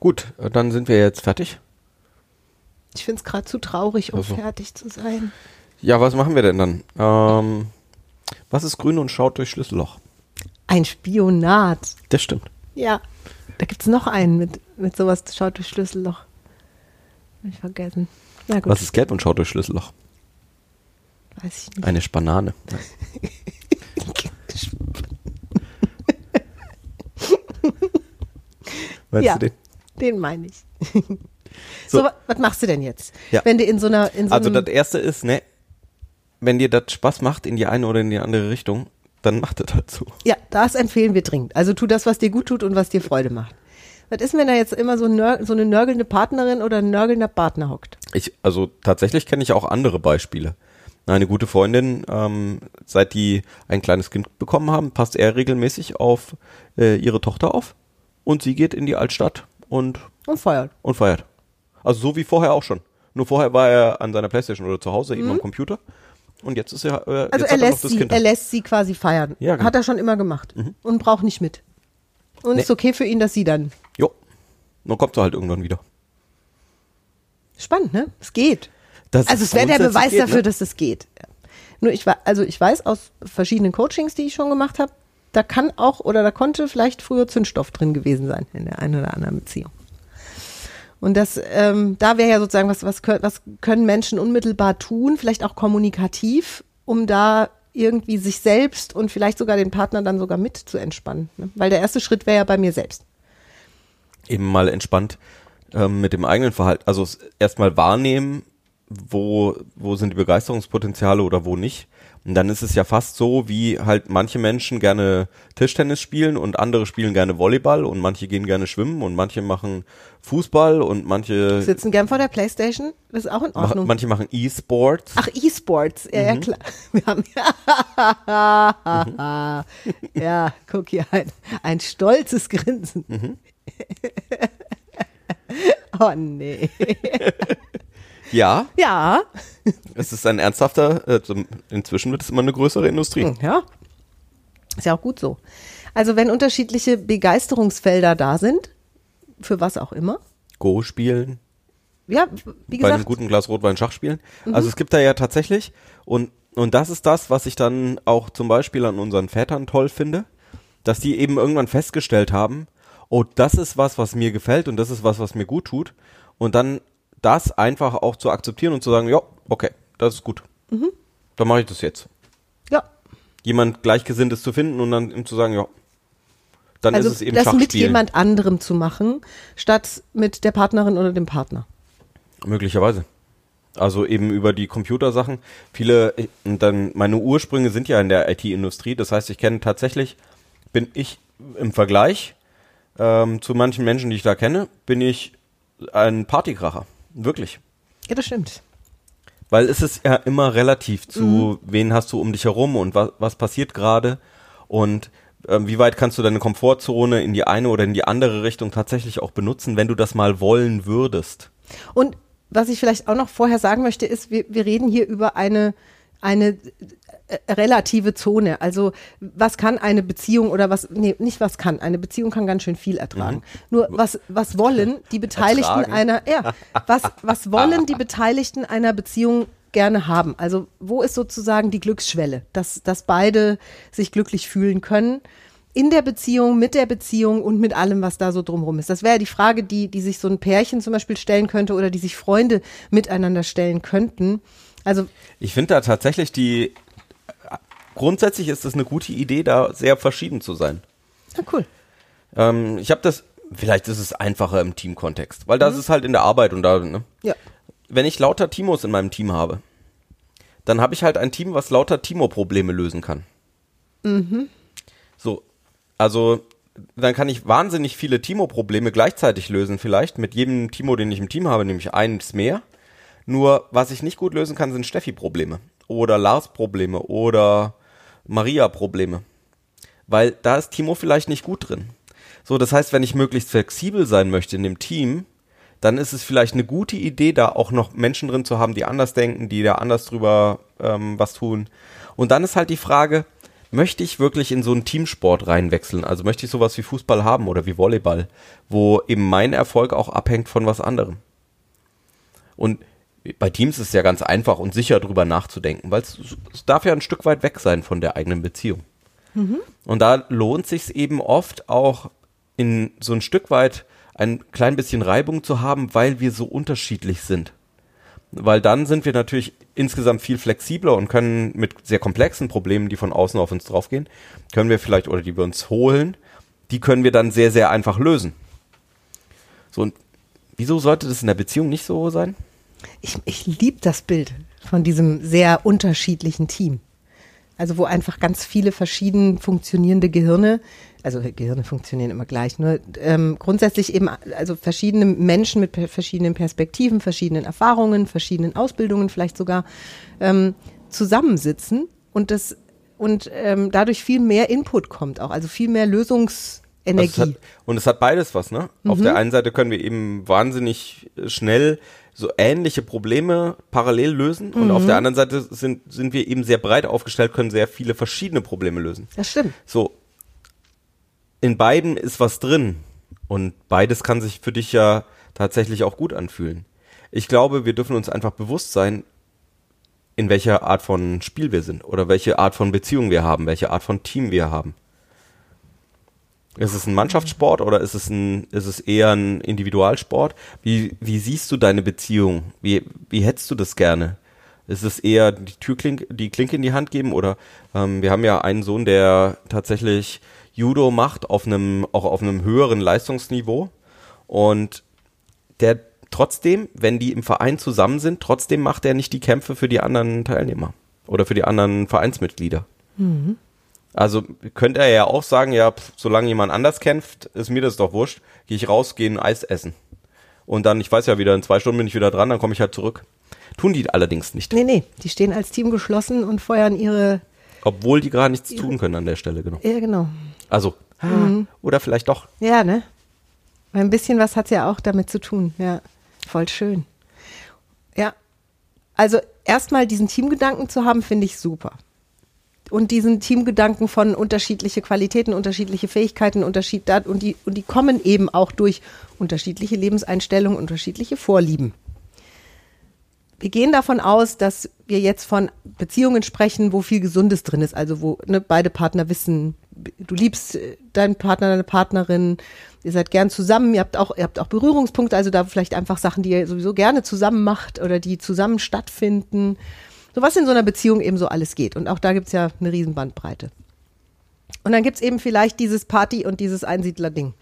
[0.05, 1.59] Gut, dann sind wir jetzt fertig.
[2.95, 4.35] Ich finde es gerade zu traurig, um Also.
[4.35, 5.33] fertig zu sein.
[5.81, 6.85] Ja, was machen wir denn dann?
[6.99, 7.69] Ähm,
[8.51, 9.99] was ist grün und schaut durch Schlüsselloch?
[10.67, 11.97] Ein Spionat.
[12.11, 12.51] Das stimmt.
[12.75, 13.01] Ja.
[13.57, 16.19] Da gibt's noch einen mit, mit sowas, schaut durch Schlüsselloch.
[16.19, 16.27] Hab
[17.49, 18.07] ich vergessen.
[18.47, 19.95] Na gut, Was ist gelb und schaut durch Schlüsselloch?
[21.43, 21.87] weiß ich nicht.
[21.87, 22.53] Eine Spanane.
[29.11, 29.64] Weißt ja, du den?
[30.01, 30.65] Den meine ich.
[31.87, 31.99] So.
[31.99, 33.15] So, wa- was machst du denn jetzt?
[33.31, 33.41] Ja.
[33.45, 35.41] Wenn du in so einer, in so Also das erste ist, ne,
[36.41, 38.89] wenn dir das Spaß macht in die eine oder in die andere Richtung,
[39.23, 40.05] dann mach das halt so.
[40.25, 41.55] ja, das empfehlen wir dringend.
[41.55, 43.55] Also tu das, was dir gut tut und was dir Freude macht.
[44.11, 47.29] Was ist, wenn da jetzt immer so, nör, so eine nörgelnde Partnerin oder ein nörgelnder
[47.29, 47.99] Partner hockt?
[48.15, 50.57] Ich, also tatsächlich kenne ich auch andere Beispiele.
[51.07, 56.35] Eine gute Freundin, ähm, seit die ein kleines Kind bekommen haben, passt er regelmäßig auf
[56.77, 57.75] äh, ihre Tochter auf
[58.25, 60.71] und sie geht in die Altstadt und, Und feuert.
[60.83, 61.25] und feiert.
[61.83, 62.81] Also so wie vorher auch schon.
[63.13, 65.79] Nur vorher war er an seiner Playstation oder zu Hause eben am Computer
[66.43, 67.29] und jetzt ist er, äh, Mhm.
[67.33, 69.37] Also jetzt er lässt, das sie, er lässt sie quasi feiern.
[69.39, 69.67] Ja, genau.
[69.67, 70.55] Hat er schon immer gemacht.
[70.83, 71.63] Und braucht nicht mit.
[72.43, 72.63] Und Nee.
[72.63, 73.73] ist okay für ihn, dass sie dann.
[73.99, 74.13] Jo,
[74.85, 75.79] dann kommt sie halt irgendwann wieder.
[77.59, 78.07] Spannend, ne?
[78.21, 78.71] Es geht.
[79.11, 80.43] Das Also es wäre der Beweis geht, dafür, ne?
[80.43, 81.07] dass es geht.
[81.81, 84.93] Nur ich war, also ich weiß aus verschiedenen Coachings, die ich schon gemacht habe,
[85.37, 89.01] da kann auch oder da konnte vielleicht früher Zündstoff drin gewesen sein in der einen
[89.01, 89.71] oder anderen Beziehung.
[91.01, 95.45] Und das, ähm, da wäre ja sozusagen, was, was, was können Menschen unmittelbar tun, vielleicht
[95.45, 100.57] auch kommunikativ, um da irgendwie sich selbst und vielleicht sogar den Partner dann sogar mit
[100.57, 101.29] zu entspannen.
[101.37, 101.51] Ne?
[101.57, 103.05] Weil der erste Schritt wäre ja bei mir selbst.
[104.29, 105.19] eben mal entspannt
[105.75, 107.07] ähm, mit dem eigenen Verhalten, also
[107.39, 108.43] erstmal wahrnehmen,
[108.89, 111.89] wo, wo sind die Begeisterungspotenziale oder wo nicht.
[112.27, 116.59] Und dann ist es ja fast so, wie halt manche Menschen gerne Tischtennis spielen und
[116.59, 119.85] andere spielen gerne Volleyball und manche gehen gerne schwimmen und manche machen
[120.23, 123.87] Fußball und manche, Sitzen gern vor der Playstation, das ist auch in Ordnung.
[123.87, 125.13] manche machen E-Sports.
[125.17, 126.27] Ach, E-Sports, ja, Mhm.
[126.27, 126.59] ja, klar.
[126.93, 127.25] Wir haben
[130.15, 131.31] ja, guck hier, ein,
[131.63, 133.05] ein stolzes Grinsen.
[133.07, 133.37] Mhm.
[136.01, 136.71] oh nee.
[138.33, 139.23] Ja, Ja,
[139.95, 141.21] es ist ein ernsthafter, äh,
[141.71, 143.33] inzwischen wird es immer eine größere Industrie.
[143.43, 143.63] ja.
[144.77, 145.37] Ist ja auch gut so.
[145.95, 148.71] Also wenn unterschiedliche Begeisterungsfelder da sind,
[149.41, 150.19] für was auch immer.
[150.59, 151.39] Go spielen,
[152.09, 152.27] Ja,
[152.67, 154.21] wie bei einem gesagt, guten Glas Rotwein Schach spielen.
[154.51, 155.73] Also es gibt da ja tatsächlich
[156.05, 159.89] und und das ist das, was ich dann auch zum Beispiel an unseren Vätern toll
[159.89, 160.25] finde,
[160.85, 162.69] dass die eben irgendwann festgestellt haben,
[163.09, 165.95] oh, das ist was, was mir gefällt und das ist was, was mir gut tut
[166.39, 166.81] und dann
[167.25, 170.43] das einfach auch zu akzeptieren und zu sagen, ja, okay, das ist gut,
[171.37, 172.09] dann mache ich das jetzt.
[172.71, 172.83] ja.
[173.43, 175.67] Jemand Gleichgesinntes zu finden und dann ihm zu sagen, ja,
[176.81, 179.21] dann Also ist es eben das mit jemand anderem zu machen,
[179.57, 181.67] statt mit der Partnerin oder dem Partner.
[182.45, 183.05] Möglicherweise.
[183.77, 185.39] Also eben über die Computersachen.
[185.73, 186.15] Viele,
[186.45, 188.95] und dann, meine Ursprünge sind ja in der IT-Industrie.
[188.95, 190.17] Das heißt, ich kenne tatsächlich,
[190.73, 191.19] bin ich
[191.59, 192.35] im Vergleich
[192.99, 195.33] ähm, zu manchen Menschen, die ich da kenne, bin ich
[195.93, 196.87] ein Partykracher.
[197.15, 197.61] Wirklich.
[198.09, 198.63] Ja, das stimmt.
[199.51, 203.13] Weil es ist ja immer relativ zu, wen hast du um dich herum und was,
[203.19, 204.19] was passiert gerade
[204.69, 205.11] und
[205.49, 208.71] ähm, wie weit kannst du deine Komfortzone in die eine oder in die andere Richtung
[208.71, 211.51] tatsächlich auch benutzen, wenn du das mal wollen würdest.
[211.93, 212.17] Und
[212.51, 215.75] was ich vielleicht auch noch vorher sagen möchte, ist, wir, wir reden hier über eine,
[216.21, 216.59] eine äh,
[217.49, 218.61] relative Zone.
[218.61, 222.63] Also was kann eine Beziehung oder was, nee, nicht was kann, eine Beziehung kann ganz
[222.63, 223.43] schön viel ertragen.
[223.71, 225.93] Nur was, was wollen die Beteiligten Ertragen?
[225.93, 226.53] einer, ja,
[226.87, 230.35] was, was wollen die Beteiligten einer Beziehung gerne haben?
[230.39, 233.59] Also wo ist sozusagen die Glücksschwelle, dass, dass beide
[233.91, 235.21] sich glücklich fühlen können?
[235.75, 238.89] in der Beziehung, mit der Beziehung und mit allem, was da so drumherum ist.
[238.89, 241.75] Das wäre ja die Frage, die, die sich so ein Pärchen zum Beispiel stellen könnte
[241.75, 244.41] oder die sich Freunde miteinander stellen könnten.
[244.85, 245.07] Also,
[245.41, 246.75] Ich finde da tatsächlich die,
[247.95, 250.83] grundsätzlich ist es eine gute Idee, da sehr verschieden zu sein.
[251.37, 251.67] na cool.
[252.37, 253.25] Ähm, ich habe das,
[253.55, 256.79] vielleicht ist es einfacher im Teamkontext, weil das ist halt in der Arbeit und da,
[256.79, 257.03] ne?
[257.23, 257.35] Ja.
[257.89, 259.61] Wenn ich lauter Timos in meinem Team habe,
[260.65, 263.25] dann habe ich halt ein Team, was lauter Timo-Probleme lösen kann.
[265.17, 265.43] So,
[265.99, 266.41] also
[266.97, 271.29] dann kann ich wahnsinnig viele Timo-Probleme gleichzeitig lösen, vielleicht mit jedem Timo, den ich im
[271.29, 272.63] Team habe, nämlich eins mehr.
[273.27, 277.75] Nur was ich nicht gut lösen kann, sind Steffi-Probleme oder Lars-Probleme oder
[278.27, 279.23] Maria-Probleme.
[280.07, 281.91] Weil da ist Timo vielleicht nicht gut drin.
[282.43, 285.25] So, das heißt, wenn ich möglichst flexibel sein möchte in dem Team,
[285.81, 288.85] dann ist es vielleicht eine gute Idee, da auch noch Menschen drin zu haben, die
[288.85, 291.69] anders denken, die da anders drüber ähm, was tun.
[292.17, 293.25] Und dann ist halt die Frage,
[293.71, 296.05] möchte ich wirklich in so einen Teamsport reinwechseln?
[296.05, 298.29] Also möchte ich sowas wie Fußball haben oder wie Volleyball,
[298.69, 301.17] wo eben mein Erfolg auch abhängt von was anderem?
[302.57, 302.81] Und
[303.39, 306.19] bei Teams ist es ja ganz einfach und sicher drüber nachzudenken, weil es,
[306.53, 308.81] es darf ja ein Stück weit weg sein von der eigenen Beziehung.
[309.87, 312.11] Und da lohnt sich eben oft auch
[312.57, 313.85] in so ein Stück weit
[314.15, 317.53] ein klein bisschen Reibung zu haben, weil wir so unterschiedlich sind.
[318.31, 322.97] Weil dann sind wir natürlich insgesamt viel flexibler und können mit sehr komplexen Problemen, die
[322.97, 324.09] von außen auf uns draufgehen,
[324.53, 326.17] können wir vielleicht oder die wir uns holen,
[326.71, 328.35] die können wir dann sehr, sehr einfach lösen.
[329.71, 329.95] So und
[330.57, 332.37] wieso sollte das in der Beziehung nicht so sein?
[333.01, 336.81] Ich, ich liebe das Bild von diesem sehr unterschiedlichen Team.
[337.57, 340.61] Also wo einfach ganz viele verschieden funktionierende Gehirne,
[341.05, 347.01] also Gehirne funktionieren immer gleich, nur ähm, grundsätzlich eben also verschiedene Menschen mit verschiedenen Perspektiven,
[347.01, 349.65] verschiedenen Erfahrungen, verschiedenen Ausbildungen vielleicht sogar
[350.19, 350.55] ähm,
[350.89, 352.57] zusammensitzen und das
[352.97, 355.87] und ähm, dadurch viel mehr Input kommt auch, also viel mehr
[356.85, 357.21] Lösungsenergie.
[357.21, 358.71] Also es hat, und es hat beides was, ne?
[358.87, 361.79] Auf der einen Seite können wir eben wahnsinnig äh, schnell
[362.17, 366.59] so ähnliche Probleme parallel lösen und auf der anderen Seite sind, sind wir eben sehr
[366.59, 369.09] breit aufgestellt, können sehr viele verschiedene Probleme lösen.
[369.17, 369.53] das stimmt.
[369.67, 369.93] So,
[371.41, 372.77] in beiden ist was drin
[373.27, 376.65] und beides kann sich für dich ja tatsächlich auch gut anfühlen.
[377.11, 379.03] Ich glaube, wir dürfen uns einfach bewusst sein,
[380.17, 383.71] in welcher Art von Spiel wir sind oder welche Art von Beziehung wir haben, welche
[383.71, 384.75] Art von Team wir haben.
[386.57, 390.35] Ist es ein Mannschaftssport oder ist es ein, ist es eher ein Individualsport?
[390.63, 392.45] Wie, wie siehst du deine Beziehung?
[392.63, 394.17] Wie, wie hättest du das gerne?
[394.67, 397.37] Ist es eher die Türklinke, die Klinke in die Hand geben oder
[397.75, 400.21] ähm, wir haben ja einen Sohn, der tatsächlich
[400.55, 403.71] Judo macht auf einem, auch auf einem höheren Leistungsniveau
[404.27, 404.85] und
[405.61, 409.69] der trotzdem, wenn die im Verein zusammen sind, trotzdem macht er nicht die Kämpfe für
[409.69, 410.73] die anderen Teilnehmer
[411.07, 412.65] oder für die anderen Vereinsmitglieder.
[413.95, 414.23] Also
[414.55, 417.93] könnte er ja auch sagen, ja, pf, solange jemand anders kämpft, ist mir das doch
[417.93, 419.73] wurscht, gehe ich raus, gehe ein Eis essen.
[420.47, 422.53] Und dann, ich weiß ja wieder, in zwei Stunden bin ich wieder dran, dann komme
[422.53, 423.05] ich halt zurück.
[423.57, 424.53] Tun die allerdings nicht.
[424.53, 427.21] Nee, nee, die stehen als Team geschlossen und feuern ihre,
[427.63, 429.61] Obwohl die gerade nichts tun können an der Stelle, genau.
[429.63, 430.09] ja genau.
[430.51, 432.27] Also, ah, oder vielleicht doch.
[432.41, 432.83] Ja, ne?
[433.73, 435.55] Ein bisschen was hat's ja auch damit zu tun.
[435.59, 435.81] Ja,
[436.29, 436.85] voll schön.
[437.97, 438.15] Ja,
[438.97, 441.73] also erstmal diesen Teamgedanken zu haben, finde ich super.
[442.71, 448.29] Und diesen Teamgedanken von unterschiedliche Qualitäten, unterschiedliche Fähigkeiten, Unterschied und die und die kommen eben
[448.29, 448.81] auch durch
[449.19, 451.75] unterschiedliche Lebenseinstellungen, unterschiedliche Vorlieben.
[453.39, 457.75] Wir gehen davon aus, dass wir jetzt von Beziehungen sprechen, wo viel Gesundes drin ist,
[457.75, 459.55] also wo ne, beide Partner wissen,
[459.99, 462.39] du liebst äh, deinen Partner, deine Partnerin,
[462.85, 465.99] ihr seid gern zusammen, ihr habt auch, ihr habt auch Berührungspunkte, also da vielleicht einfach
[465.99, 469.57] Sachen, die ihr sowieso gerne zusammen macht oder die zusammen stattfinden.
[470.15, 471.77] So was in so einer Beziehung eben so alles geht.
[471.77, 473.51] Und auch da gibt's ja eine Riesenbandbreite.
[474.63, 477.35] Und dann gibt's eben vielleicht dieses Party und dieses Einsiedler-Ding.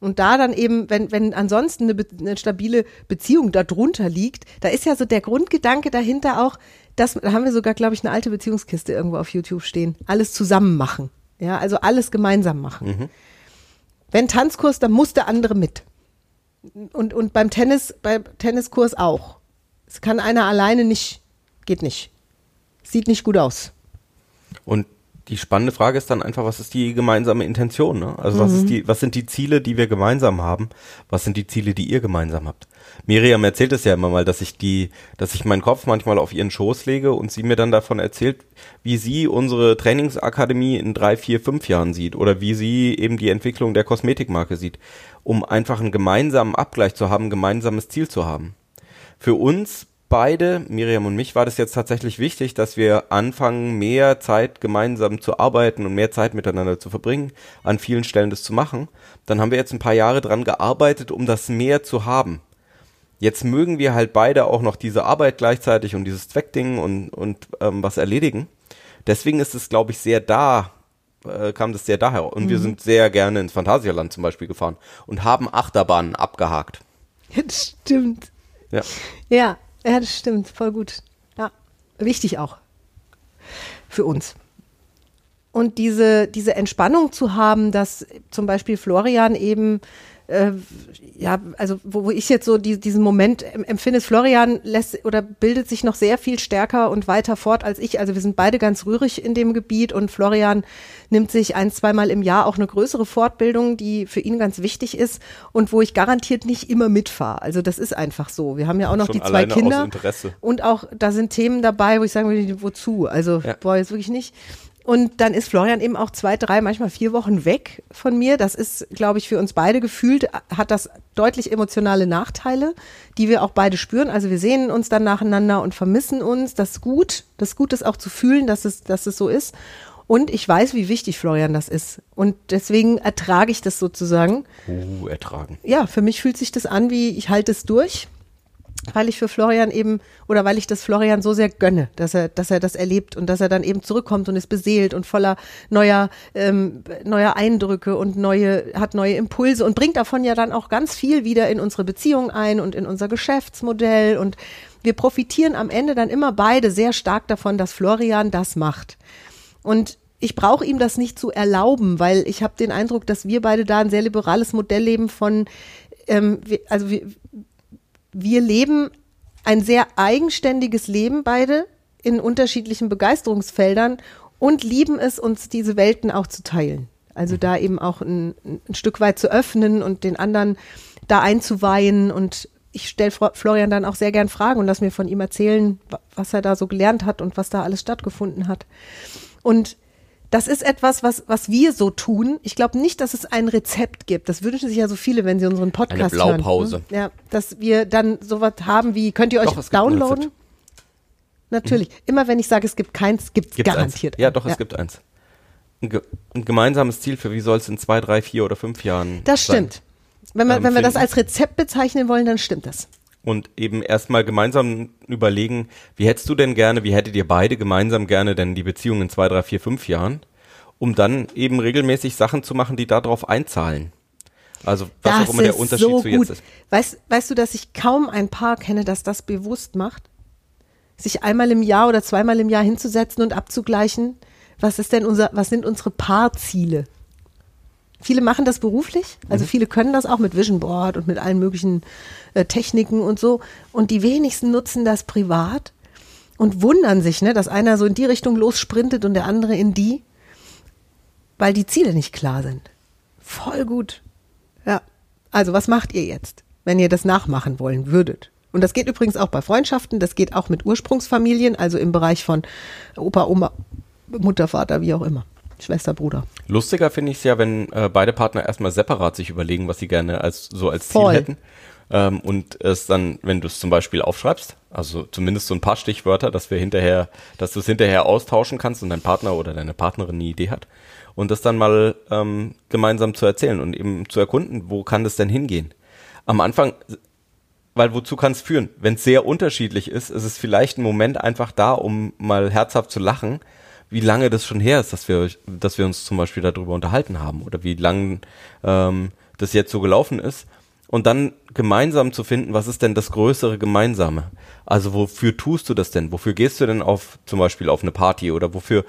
[0.00, 4.84] Und da dann eben, wenn, wenn ansonsten eine, eine stabile Beziehung darunter liegt, da ist
[4.84, 6.58] ja so der Grundgedanke dahinter auch,
[6.96, 9.96] dass, da haben wir sogar, glaube ich, eine alte Beziehungskiste irgendwo auf YouTube stehen.
[10.06, 11.10] Alles zusammen machen.
[11.38, 13.10] Ja, also alles gemeinsam machen.
[14.10, 15.82] Wenn Tanzkurs, dann muss der andere mit.
[16.92, 19.38] Und, und beim Tennis, beim Tenniskurs auch.
[19.86, 21.22] Es kann einer alleine nicht,
[21.66, 22.10] geht nicht.
[22.82, 23.72] Sieht nicht gut aus.
[24.64, 24.86] Und
[25.28, 27.98] die spannende Frage ist dann einfach, was ist die gemeinsame Intention?
[27.98, 28.16] Ne?
[28.16, 30.68] Also was ist die, was sind die Ziele, die wir gemeinsam haben?
[31.08, 32.68] Was sind die Ziele, die ihr gemeinsam habt?
[33.06, 36.32] Miriam erzählt es ja immer mal, dass ich die, dass ich meinen Kopf manchmal auf
[36.32, 38.44] ihren Schoß lege und sie mir dann davon erzählt,
[38.84, 43.30] wie sie unsere Trainingsakademie in drei, vier, fünf Jahren sieht oder wie sie eben die
[43.30, 44.78] Entwicklung der Kosmetikmarke sieht,
[45.24, 48.54] um einfach einen gemeinsamen Abgleich zu haben, ein gemeinsames Ziel zu haben.
[49.18, 54.20] Für uns beide, Miriam und mich, war das jetzt tatsächlich wichtig, dass wir anfangen, mehr
[54.20, 58.52] Zeit gemeinsam zu arbeiten und mehr Zeit miteinander zu verbringen, an vielen Stellen das zu
[58.52, 58.88] machen.
[59.26, 62.40] Dann haben wir jetzt ein paar Jahre dran gearbeitet, um das mehr zu haben.
[63.18, 67.48] Jetzt mögen wir halt beide auch noch diese Arbeit gleichzeitig und dieses Zweckding und, und
[67.60, 68.46] ähm, was erledigen.
[69.06, 70.72] Deswegen ist es, glaube ich, sehr da,
[71.24, 72.32] äh, kam das sehr daher.
[72.32, 76.80] Und wir sind sehr gerne ins Phantasialand zum Beispiel gefahren und haben Achterbahnen abgehakt.
[77.34, 78.30] Das stimmt.
[78.70, 78.82] Ja.
[79.28, 80.48] Ja, ja, das stimmt.
[80.48, 81.02] Voll gut.
[81.38, 81.50] Ja,
[81.98, 82.58] wichtig auch.
[83.88, 84.34] Für uns.
[85.52, 89.80] Und diese, diese Entspannung zu haben, dass zum Beispiel Florian eben,
[90.28, 90.52] äh,
[91.18, 95.04] ja, also wo, wo ich jetzt so die, diesen Moment em- empfinde, ist, Florian lässt
[95.04, 98.00] oder bildet sich noch sehr viel stärker und weiter fort als ich.
[98.00, 100.64] Also wir sind beide ganz rührig in dem Gebiet und Florian
[101.10, 104.98] nimmt sich ein, zweimal im Jahr auch eine größere Fortbildung, die für ihn ganz wichtig
[104.98, 105.20] ist
[105.52, 107.42] und wo ich garantiert nicht immer mitfahre.
[107.42, 108.56] Also das ist einfach so.
[108.56, 109.88] Wir haben ja auch noch Schon die zwei Kinder.
[110.40, 113.06] Und auch, da sind Themen dabei, wo ich sagen würde, wozu?
[113.06, 113.54] Also, Ja.
[113.60, 114.34] boah, jetzt wirklich nicht.
[114.86, 118.36] Und dann ist Florian eben auch zwei, drei, manchmal vier Wochen weg von mir.
[118.36, 122.72] Das ist, glaube ich, für uns beide gefühlt, hat das deutlich emotionale Nachteile,
[123.18, 124.08] die wir auch beide spüren.
[124.08, 126.54] Also wir sehen uns dann nacheinander und vermissen uns.
[126.54, 127.24] Das ist gut.
[127.36, 129.56] Das ist gut, das auch zu fühlen, dass es, dass es so ist.
[130.06, 132.00] Und ich weiß, wie wichtig Florian das ist.
[132.14, 135.58] Und deswegen ertrage ich das sozusagen Uh, ertragen.
[135.64, 138.06] ja, für mich fühlt sich das an, wie ich halte es durch,
[138.94, 142.28] weil ich für Florian eben oder weil ich das Florian so sehr gönne, dass er,
[142.28, 145.36] dass er das erlebt und dass er dann eben zurückkommt und ist beseelt und voller
[145.70, 150.68] neuer, ähm, neuer Eindrücke und neue, hat neue Impulse und bringt davon ja dann auch
[150.68, 154.36] ganz viel wieder in unsere Beziehung ein und in unser Geschäftsmodell und
[154.82, 158.96] wir profitieren am Ende dann immer beide sehr stark davon, dass Florian das macht.
[159.62, 163.42] Und ich brauche ihm das nicht zu erlauben, weil ich habe den Eindruck, dass wir
[163.42, 165.46] beide da ein sehr liberales Modell leben von,
[166.06, 167.02] ähm, also wir,
[168.18, 168.90] wir leben
[169.44, 171.66] ein sehr eigenständiges Leben beide
[172.02, 173.98] in unterschiedlichen Begeisterungsfeldern
[174.38, 176.88] und lieben es, uns diese Welten auch zu teilen.
[177.14, 178.34] Also da eben auch ein,
[178.68, 180.56] ein Stück weit zu öffnen und den anderen
[181.08, 185.08] da einzuweihen und ich stelle Florian dann auch sehr gern Fragen und lass mir von
[185.08, 188.66] ihm erzählen, wa- was er da so gelernt hat und was da alles stattgefunden hat.
[189.42, 189.76] Und
[190.36, 192.38] das ist etwas, was, was wir so tun.
[192.42, 194.28] Ich glaube nicht, dass es ein Rezept gibt.
[194.28, 196.72] Das wünschen sich ja so viele, wenn sie unseren Podcast Eine Blaupause.
[196.76, 196.84] hören.
[196.90, 196.96] ne?
[196.98, 200.30] Ja, dass wir dann sowas haben wie, könnt ihr euch Doch, downloaden?
[201.48, 201.88] Natürlich.
[202.04, 204.16] Immer wenn ich sage, es gibt keins, gibt es garantiert.
[204.16, 204.20] Eins.
[204.22, 204.56] Ja, doch, es Ja.
[204.56, 205.00] gibt eins.
[205.80, 206.02] Ein, ge
[206.34, 209.46] ein gemeinsames Ziel für wie soll es in zwei, drei, vier oder fünf Jahren Das
[209.46, 209.56] sein.
[209.70, 209.82] stimmt.
[210.34, 212.88] Wenn, wir, Ähm, wenn wir das als Rezept bezeichnen wollen, dann stimmt das.
[213.26, 218.06] Und eben erstmal gemeinsam überlegen, wie hättest du denn gerne, wie hättet ihr beide gemeinsam
[218.06, 220.20] gerne denn die Beziehung in zwei, drei, vier, fünf Jahren,
[220.78, 223.92] um dann eben regelmäßig Sachen zu machen, die darauf einzahlen.
[224.64, 226.28] Also was das auch immer der Unterschied so zu gut.
[226.28, 226.42] jetzt ist.
[226.70, 230.04] Weißt, weißt du, dass ich kaum ein Paar kenne, das das bewusst macht?
[230.96, 234.16] Sich einmal im Jahr oder zweimal im Jahr hinzusetzen und abzugleichen,
[234.60, 236.84] was ist denn unser, was sind unsere Paarziele?
[238.00, 239.48] Viele machen das beruflich, also Mhm.
[239.48, 241.82] viele können das auch mit Vision Board und mit allen möglichen
[242.34, 243.40] äh, Techniken und so.
[243.72, 245.72] Und die wenigsten nutzen das privat
[246.36, 249.72] und wundern sich, ne, dass einer so in die Richtung lossprintet und der andere in
[249.72, 250.02] die,
[251.38, 252.62] weil die Ziele nicht klar sind.
[253.18, 254.02] Voll gut.
[254.66, 254.82] Ja.
[255.30, 258.30] Also, was macht ihr jetzt, wenn ihr das nachmachen wollen würdet?
[258.52, 262.24] Und das geht übrigens auch bei Freundschaften, das geht auch mit Ursprungsfamilien, also im Bereich
[262.24, 262.42] von
[262.96, 263.52] Opa, Oma,
[264.08, 265.26] Mutter, Vater, wie auch immer.
[265.58, 266.24] Schwester, Bruder.
[266.48, 269.88] Lustiger finde ich es ja, wenn äh, beide Partner erstmal separat sich überlegen, was sie
[269.88, 271.14] gerne als so als Ziel Voll.
[271.14, 271.36] hätten.
[271.88, 275.76] Ähm, und es dann, wenn du es zum Beispiel aufschreibst, also zumindest so ein paar
[275.76, 279.74] Stichwörter, dass wir hinterher, dass du es hinterher austauschen kannst und dein Partner oder deine
[279.74, 280.66] Partnerin eine Idee hat.
[281.14, 285.16] Und das dann mal ähm, gemeinsam zu erzählen und eben zu erkunden, wo kann das
[285.16, 285.72] denn hingehen?
[286.26, 286.74] Am Anfang,
[287.74, 288.68] weil wozu kann es führen?
[288.76, 292.90] Wenn es sehr unterschiedlich ist, ist es vielleicht ein Moment einfach da, um mal herzhaft
[292.90, 293.40] zu lachen,
[293.90, 297.20] wie lange das schon her ist, dass wir, dass wir uns zum Beispiel darüber unterhalten
[297.20, 298.20] haben oder wie lang
[298.64, 300.46] ähm, das jetzt so gelaufen ist.
[300.88, 304.30] Und dann gemeinsam zu finden, was ist denn das größere Gemeinsame?
[304.64, 306.12] Also wofür tust du das denn?
[306.12, 308.84] Wofür gehst du denn auf zum Beispiel auf eine Party oder wofür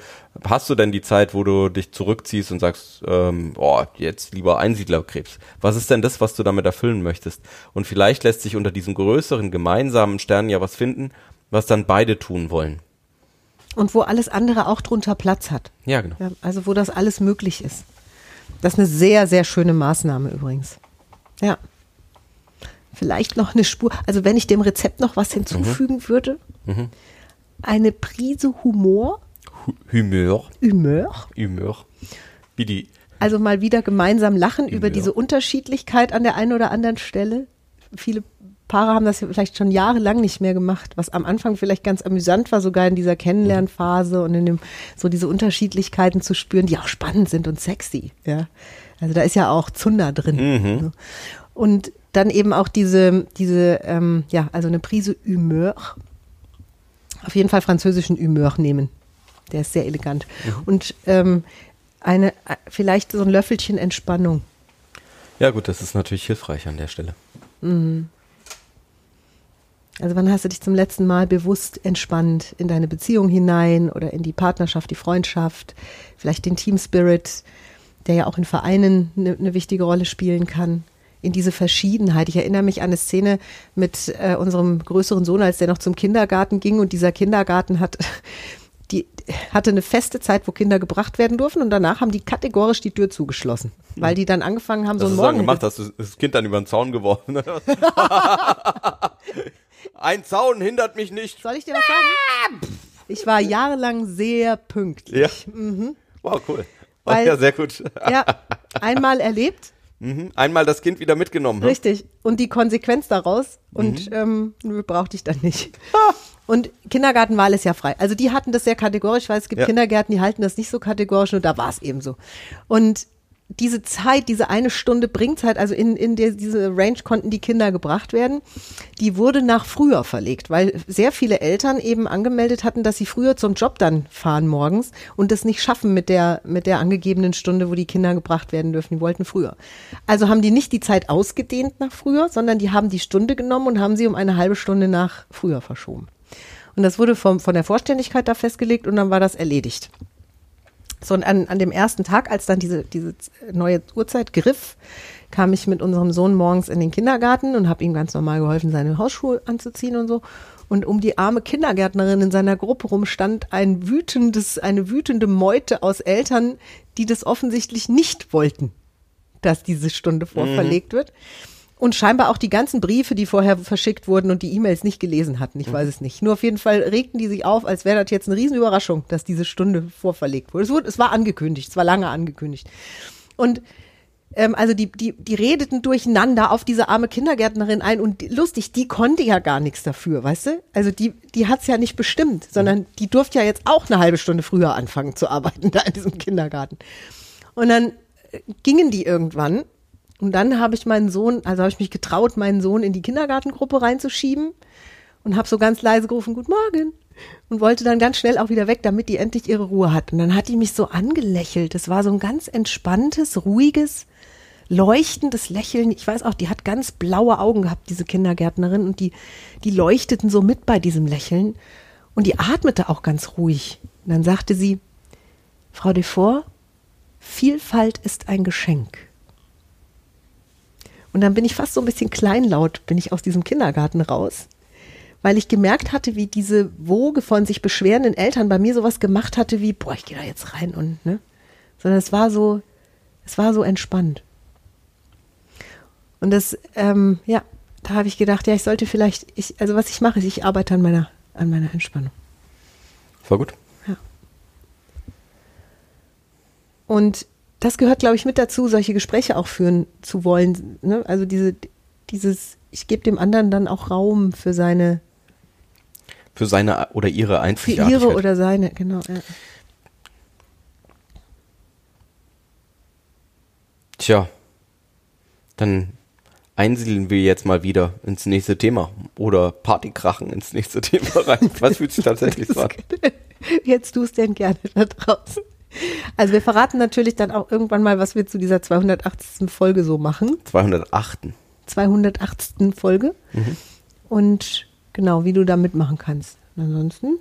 [0.48, 4.60] hast du denn die Zeit, wo du dich zurückziehst und sagst, ähm, oh, jetzt lieber
[4.60, 5.40] Einsiedlerkrebs?
[5.60, 7.42] Was ist denn das, was du damit erfüllen möchtest?
[7.74, 11.10] Und vielleicht lässt sich unter diesem größeren gemeinsamen Stern ja was finden,
[11.50, 12.80] was dann beide tun wollen.
[13.78, 15.72] Und wo alles andere auch drunter Platz hat.
[15.86, 16.16] Ja, genau.
[16.20, 17.84] Ja, also wo das alles möglich ist.
[18.62, 20.78] Das ist eine sehr, sehr schöne Maßnahme übrigens.
[21.42, 21.58] Ja.
[22.94, 23.92] Vielleicht noch eine Spur.
[24.08, 26.40] Also wenn ich dem Rezept noch was hinzufügen würde,
[27.62, 29.22] eine Prise Humor,
[29.68, 31.86] Hu- Humeur, Humeur, Humeur.
[32.56, 32.88] Wie die,
[33.20, 34.90] also mal wieder gemeinsam lachen über Humor.
[34.90, 37.46] diese Unterschiedlichkeit an der einen oder anderen Stelle.
[37.96, 38.24] Viele
[38.68, 42.52] Paare haben das vielleicht schon jahrelang nicht mehr gemacht, was am Anfang vielleicht ganz amüsant
[42.52, 44.60] war, sogar in dieser Kennenlernphase und in dem,
[44.96, 48.48] so diese Unterschiedlichkeiten zu spüren, die auch spannend sind und sexy, ja.
[49.00, 50.40] Also da ist ja auch Zunder drin.
[50.82, 50.92] So.
[51.54, 55.76] Und dann eben auch diese, diese, ähm, ja, also eine Prise Humeur.
[57.24, 58.90] Auf jeden Fall französischen Humeur nehmen.
[59.52, 60.26] Der ist sehr elegant.
[60.66, 61.44] Und ähm,
[62.00, 64.42] eine, äh, vielleicht so ein Löffelchen Entspannung.
[65.40, 67.14] ja gut, das ist natürlich hilfreich an der Stelle.
[70.00, 74.14] Also wann hast du dich zum letzten Mal bewusst entspannt in deine Beziehung hinein oder
[74.14, 75.74] in die Partnerschaft, die Freundschaft,
[76.18, 77.44] vielleicht den Team Spirit,
[78.06, 80.84] der ja auch in Vereinen eine, eine wichtige Rolle spielen kann.
[81.24, 82.30] In diese Verschiedenheit.
[82.30, 83.40] Ich erinnere mich an eine Szene
[83.74, 87.98] mit äh, unserem größeren Sohn, als der noch zum Kindergarten ging und dieser Kindergarten hat
[88.92, 89.08] die
[89.52, 92.92] hatte eine feste Zeit, wo Kinder gebracht werden durften und danach haben die kategorisch die
[92.92, 95.90] Tür zugeschlossen, weil die dann angefangen haben, Das so einen dann Morgen gemacht, hast du
[95.98, 97.36] das Kind dann über den Zaun geworfen.
[99.94, 101.42] Ein Zaun hindert mich nicht.
[101.42, 102.62] Soll ich dir was sagen?
[103.08, 105.48] Ich war jahrelang sehr pünktlich.
[105.48, 105.88] Ja.
[106.22, 106.66] Wow, cool.
[107.06, 107.84] Weil- ja, sehr gut.
[108.10, 108.26] Ja,
[108.82, 110.32] einmal erlebt, Mhm.
[110.36, 111.62] Einmal das Kind wieder mitgenommen.
[111.62, 111.68] hm?
[111.70, 112.06] richtig.
[112.22, 113.58] Und die Konsequenz daraus.
[113.74, 115.76] Und ähm, nö, brauchte ich dann nicht.
[116.46, 117.96] Und Kindergartenwahl ist ja frei.
[117.98, 119.66] Also die hatten das sehr kategorisch, weil es gibt Ja.
[119.66, 122.16] Kindergärten, die halten das nicht so kategorisch und da war es eben so.
[122.68, 123.08] Und
[123.50, 127.72] diese Zeit, diese eine Stunde Bringzeit, also in, in der, diese Range konnten die Kinder
[127.72, 128.42] gebracht werden,
[129.00, 133.38] die wurde nach früher verlegt, weil sehr viele Eltern eben angemeldet hatten, dass sie früher
[133.38, 137.70] zum Job dann fahren morgens und das nicht schaffen mit der, mit der angegebenen Stunde,
[137.70, 138.96] wo die Kinder gebracht werden dürfen.
[138.96, 139.56] Die wollten früher.
[140.06, 143.68] Also haben die nicht die Zeit ausgedehnt nach früher, sondern die haben die Stunde genommen
[143.68, 146.08] und haben sie um eine halbe Stunde nach früher verschoben.
[146.76, 149.90] Und das wurde vom, von der Vorständigkeit da festgelegt und dann war das erledigt.
[151.04, 153.14] So, und an, an dem ersten Tag, als dann diese, diese
[153.54, 154.76] neue Uhrzeit griff,
[155.30, 158.72] kam ich mit unserem Sohn morgens in den Kindergarten und habe ihm ganz normal geholfen,
[158.72, 160.22] seine Hausschuhe anzuziehen und so.
[160.70, 165.84] Und um die arme Kindergärtnerin in seiner Gruppe rum stand ein wütendes, eine wütende Meute
[165.84, 166.58] aus Eltern,
[166.98, 168.72] die das offensichtlich nicht wollten,
[169.42, 171.14] dass diese Stunde vorverlegt wird.
[171.80, 175.40] Und scheinbar auch die ganzen Briefe, die vorher verschickt wurden und die E-Mails nicht gelesen
[175.40, 175.60] hatten.
[175.60, 176.24] Ich weiß es nicht.
[176.24, 179.24] Nur auf jeden Fall regten die sich auf, als wäre das jetzt eine Riesenüberraschung, dass
[179.24, 180.64] diese Stunde vorverlegt wurde.
[180.64, 182.68] Es, wurde, es war angekündigt, es war lange angekündigt.
[183.36, 183.62] Und
[184.36, 188.72] ähm, also die, die, die redeten durcheinander auf diese arme Kindergärtnerin ein und die, lustig,
[188.72, 190.64] die konnte ja gar nichts dafür, weißt du?
[190.74, 194.18] Also die, die hat's ja nicht bestimmt, sondern die durfte ja jetzt auch eine halbe
[194.18, 196.78] Stunde früher anfangen zu arbeiten da in diesem Kindergarten.
[197.56, 197.94] Und dann
[198.32, 199.64] äh, gingen die irgendwann
[200.20, 203.02] und dann habe ich meinen Sohn, also habe ich mich getraut, meinen Sohn in die
[203.02, 204.54] Kindergartengruppe reinzuschieben
[205.24, 206.94] und habe so ganz leise gerufen, Guten Morgen.
[207.50, 210.14] Und wollte dann ganz schnell auch wieder weg, damit die endlich ihre Ruhe hat.
[210.14, 211.74] Und dann hat die mich so angelächelt.
[211.74, 214.06] Das war so ein ganz entspanntes, ruhiges,
[214.70, 215.90] leuchtendes Lächeln.
[215.90, 218.86] Ich weiß auch, die hat ganz blaue Augen gehabt, diese Kindergärtnerin.
[218.86, 219.14] Und die,
[219.64, 221.56] die leuchteten so mit bei diesem Lächeln.
[222.14, 223.80] Und die atmete auch ganz ruhig.
[224.06, 224.80] Und dann sagte sie,
[225.72, 226.46] Frau Defort,
[227.20, 229.07] Vielfalt ist ein Geschenk.
[231.18, 234.46] Und dann bin ich fast so ein bisschen kleinlaut, bin ich aus diesem Kindergarten raus,
[235.24, 239.36] weil ich gemerkt hatte, wie diese Woge von sich beschwerenden Eltern bei mir sowas gemacht
[239.36, 241.18] hatte wie, boah, ich gehe da jetzt rein und, ne?
[241.80, 242.62] Sondern es war so,
[243.26, 244.22] es war so entspannt.
[246.20, 247.42] Und das, ähm, ja,
[247.82, 250.46] da habe ich gedacht, ja, ich sollte vielleicht, ich, also was ich mache, ist, ich
[250.46, 252.12] arbeite an meiner, an meiner Entspannung.
[253.28, 253.56] War gut.
[253.88, 253.98] Ja.
[256.86, 257.26] Und
[257.60, 260.78] das gehört, glaube ich, mit dazu, solche Gespräche auch führen zu wollen.
[260.82, 261.04] Ne?
[261.08, 261.56] Also diese,
[262.10, 265.02] dieses, ich gebe dem anderen dann auch Raum für seine,
[266.36, 268.02] Für seine oder ihre für Einzigartigkeit.
[268.02, 269.00] ihre oder seine, genau.
[269.08, 269.22] Ja.
[273.98, 274.30] Tja,
[275.56, 275.90] dann
[276.56, 281.50] einsiedeln wir jetzt mal wieder ins nächste Thema oder Partykrachen ins nächste Thema rein.
[281.60, 282.70] Was fühlt sich tatsächlich so an?
[283.64, 285.42] Jetzt du es denn gerne da draußen.
[286.16, 289.50] Also wir verraten natürlich dann auch irgendwann mal, was wir zu dieser 280.
[289.50, 290.38] Folge so machen.
[290.46, 291.20] 208.
[291.68, 292.74] 280.
[292.76, 293.14] Folge.
[294.10, 296.38] Und genau, wie du da mitmachen kannst.
[296.56, 297.20] Ansonsten,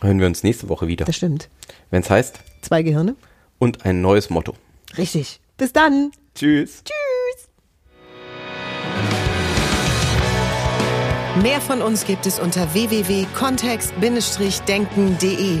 [0.00, 1.04] Hören wir uns nächste Woche wieder.
[1.04, 1.48] das stimmt.
[1.90, 3.14] Wenn es heißt, Zwei Gehirne.
[3.58, 4.54] und ein neues Motto.
[4.98, 5.40] Richtig.
[5.56, 6.10] Bis dann.
[6.34, 6.82] Tschüss.
[6.84, 7.48] Tschüss.
[11.42, 15.60] Mehr von uns gibt es unter www.kontext-denken.de.